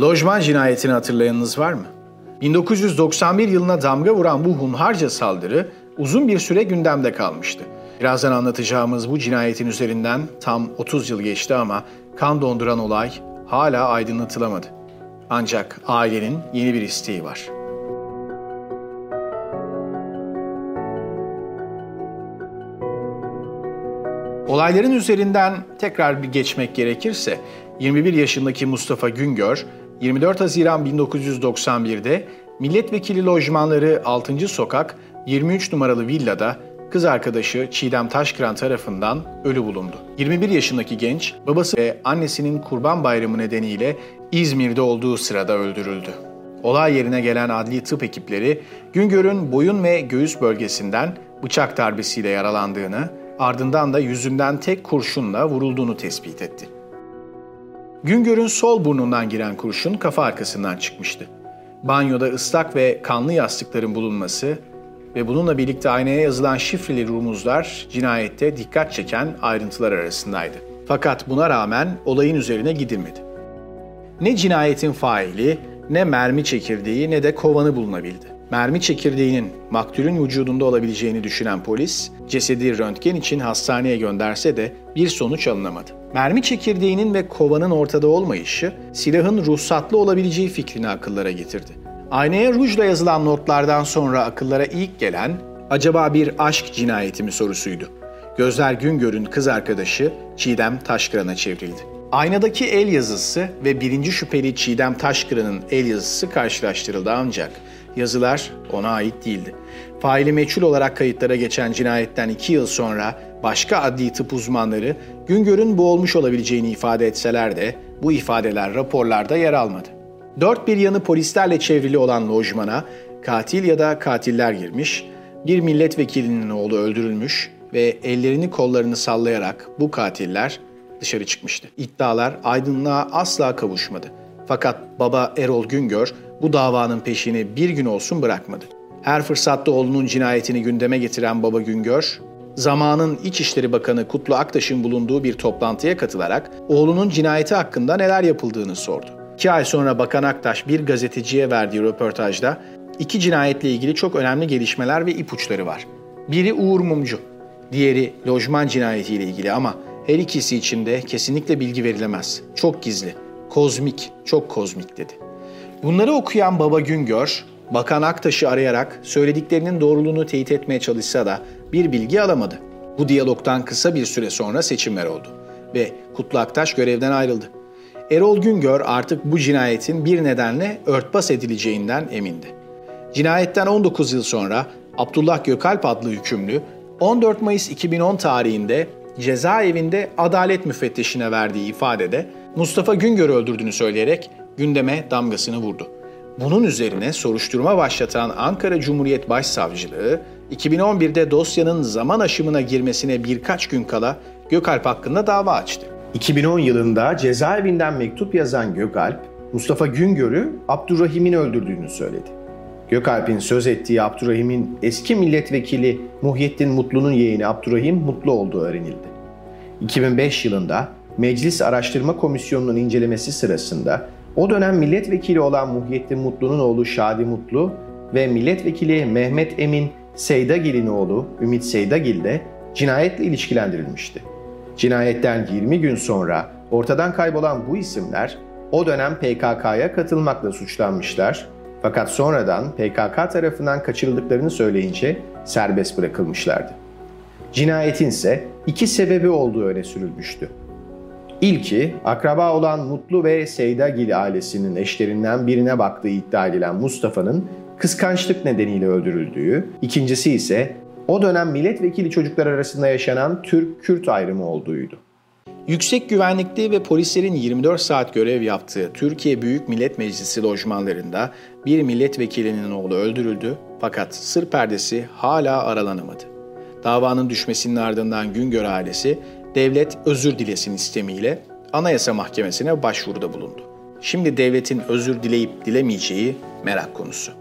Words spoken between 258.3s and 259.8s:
nedeniyle öldürüldüğü,